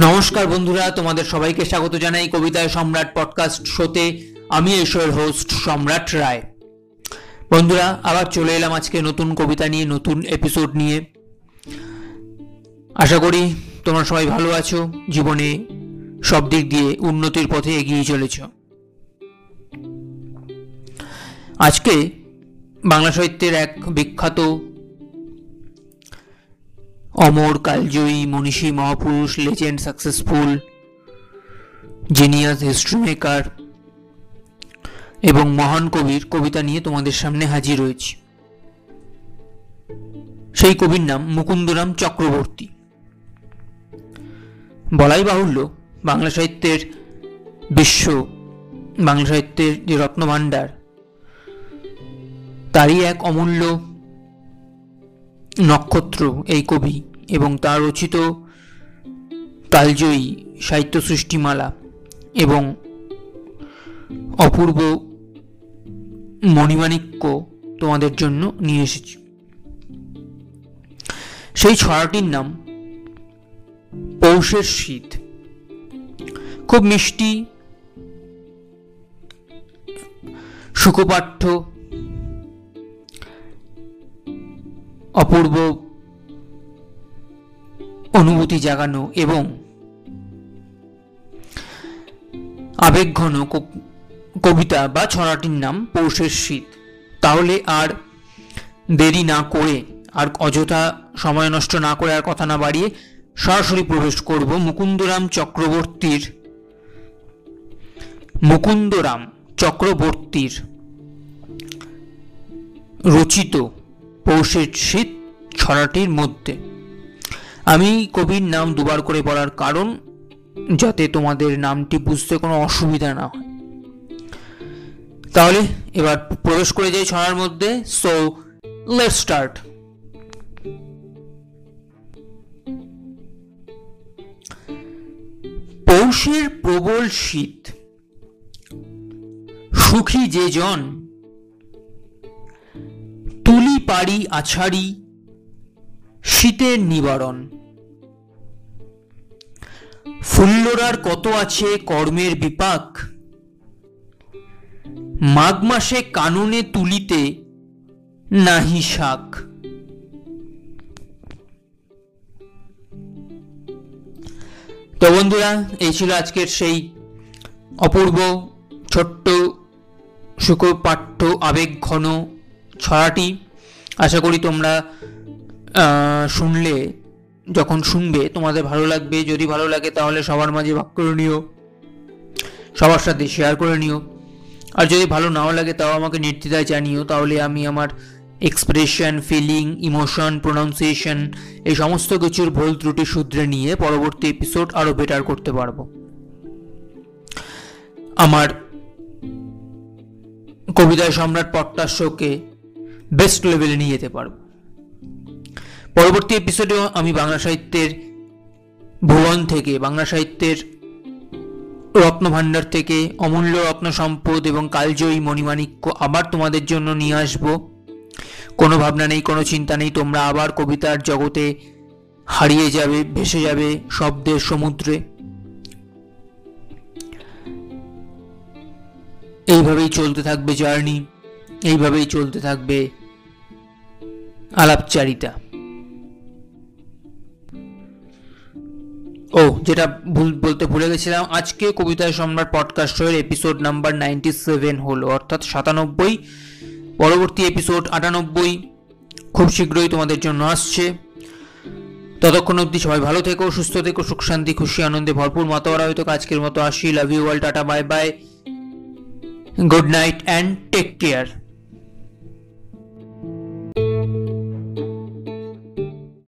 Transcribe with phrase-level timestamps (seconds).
[0.00, 6.42] নমস্কার বন্ধুরা, তোমাদের সবাইকে স্বাগত জানাই কবিতায় সম্রাট পডকাস্ট শোতে। আমি এসর হোস্ট সম্রাট রায়।
[7.50, 11.04] বন্ধুরা, আবার চলে এলাম আজকে নতুন কবিতা নিয়ে, নতুন এপিসোড নিয়ে।
[12.94, 15.64] আশা করি তোমরা সবাই ভালো আছো, জীবনে
[16.22, 18.40] সব দিক দিয়ে উন্নতির পথে এগিয়ে চলেছ।
[21.58, 22.10] আজকে
[22.84, 24.40] বাংলা সাহিত্যের এক বিখ্যাত
[27.26, 30.58] অমর কালজয়ী মনীষী মহাপুরুষ legend successful
[32.12, 33.42] genius history maker
[35.22, 38.16] এবং মহান কবির কবিতা নিয়ে তোমাদের সামনে হাজির হয়েছি।
[40.54, 42.68] সেই কবির নাম মুকুন্দরাম চক্রবর্তী।
[44.94, 45.70] বলাই বাহুল্য,
[46.04, 46.80] বাংলা সাহিত্যের
[47.70, 48.26] বিশ্ব,
[48.98, 50.68] বাংলা সাহিত্যের যে রত্নভাণ্ডার,
[52.72, 53.80] তারই এক অমূল্য
[55.62, 58.16] নক্ষত্র এই কবি। এবং তার রচিত
[59.70, 61.72] কালজয়ী সাহিত্য সৃষ্টিমালা
[62.34, 62.74] এবং
[64.38, 65.08] অপূর্ব
[66.44, 67.46] মণিমাণিক্য
[67.80, 69.16] তোমাদের জন্য নিয়ে এসেছি।
[71.54, 72.56] সেই ছড়াটির নাম
[74.20, 75.16] পৌষের শীত।
[76.68, 77.44] খুব মিষ্টি,
[80.74, 81.48] সুখপাঠ্য,
[85.14, 85.87] অপূর্ব
[88.18, 89.42] অনুভূতি জাগানো এবং
[92.86, 93.34] আবেগঘন
[94.44, 96.64] কবিতা বা ছড়াটির নাম পৌষের শীত।
[97.20, 97.88] তাহলে আর
[98.96, 99.76] দেরি না করে,
[100.12, 100.82] আর অযথা
[101.16, 102.88] সময় নষ্ট না করে আর কথা না বাড়িয়ে
[103.36, 106.22] সরাসরি প্রবেশ করব মুকুন্দরাম চক্রবর্তীর
[108.42, 109.20] মুকুন্দরাম
[109.56, 110.52] চক্রবর্তীর
[113.14, 113.54] রচিত
[114.26, 115.08] পৌষের শীত
[115.56, 116.77] ছড়াটির মধ্যে।
[117.68, 119.98] আমি কবির নাম দুবার করে বলার কারণ,
[120.76, 123.48] যাতে তোমাদের নামটি বুঝতে কোনো অসুবিধা না হয়।
[125.34, 125.60] তাহলে
[125.94, 128.12] এবার প্রবেশ করে যাই ছড়ার মধ্যে। সো
[128.96, 129.58] লেট স্টার্ট
[135.86, 137.70] পৌষের প্রবল শীত।
[139.74, 140.80] সুখী যে জন,
[143.44, 145.04] তুলি পাড়ি আছাড়ি,
[146.24, 147.36] শীতের নিবারণ।
[150.22, 152.84] ফুল্লরার কত আছে কর্মের বিপাক?
[155.36, 157.20] মাঘ মাসে কাননে তুলিতে
[158.46, 159.24] নাহি শাক।
[165.00, 165.50] তো বন্ধুরা,
[165.84, 166.76] এই ছিল আজকের সেই
[167.86, 168.18] অপূর্ব,
[168.92, 169.26] ছোট্ট,
[170.44, 172.04] সুখপাঠ্য আবেগ ঘন
[172.80, 173.28] ছড়াটি।
[174.04, 174.72] আশা করি তোমরা
[176.36, 176.76] শুনলে
[177.52, 181.48] যখন শুনবে তোমাদের ভালো লাগবে, যদি ভালো লাগে তাহলে সবার মাঝে ভাগ করে নিও।
[182.74, 184.00] সবার সাথে শেয়ার করে নিও।
[184.74, 187.88] আর যদি ভালো নাও লাগে তাও আমাকে নির্দ্বিধায় জানিও, তাহলে আমি আমার
[188.40, 191.32] এক্সপ্রেশন ফিলিং ইমোশন প্রোনাউন্সিয়েশন
[191.64, 195.88] এই সমস্ত কিছুর ভুল ত্রুটি শুধরে নিয়ে পরবর্তী এপিসোড আরও বেটার করতে পারব।
[198.16, 198.48] আমার
[200.76, 202.40] কবিতায় সম্রাট পট্টার শোকে
[203.14, 204.47] বেস্ট লেভেলে নিয়ে যেতে পারব।
[205.94, 207.90] পরবর্তী এপিসোডেও আমি বাংলা সাহিত্যের
[209.04, 210.56] ভুবন থেকে, বাংলা সাহিত্যের
[211.94, 217.70] রত্নভাণ্ডার থেকে, অমূল্য রত্ন সম্পদ এবং কালজয়ী মণিমাণিক্য আবার তোমাদের জন্য নিয়ে আসব।
[218.56, 221.54] কোনো ভাবনা নেই, কোনো চিন্তা নেই, তোমরা আবার কবিতার জগতে
[222.26, 225.00] হারিয়ে যাবে, ভেসে যাবে শব্দের সমুদ্রে।
[229.46, 231.04] এইভাবেই চলতে থাকবে জার্নি,
[231.62, 232.88] এইভাবেই চলতে থাকবে
[234.56, 235.32] আলাপচারিতা।
[239.32, 245.08] ও, যেটা ভুল, বলতে ভুলে গেছিলাম, আজকে কবিতায় সম্রাট পডকাস্টের এপিসোড নাম্বার নাইনটি সেভেন হলো,
[245.08, 246.18] অর্থাৎ সাতানব্বই।
[246.98, 248.62] পরবর্তী এপিসোড আটানব্বই,
[249.32, 250.94] খুব শীঘ্রই তোমাদের জন্য আসছে।
[252.20, 256.40] ততক্ষণ অবধি সবাই ভালো থেকো, সুস্থ থেকো, সুখ, শান্তি, খুশি, আনন্দে ভরপুর মাতোয়ারা হয়তো আজকের
[256.40, 258.12] মতো আসি love you all tata bye bye
[259.70, 261.26] good night and take care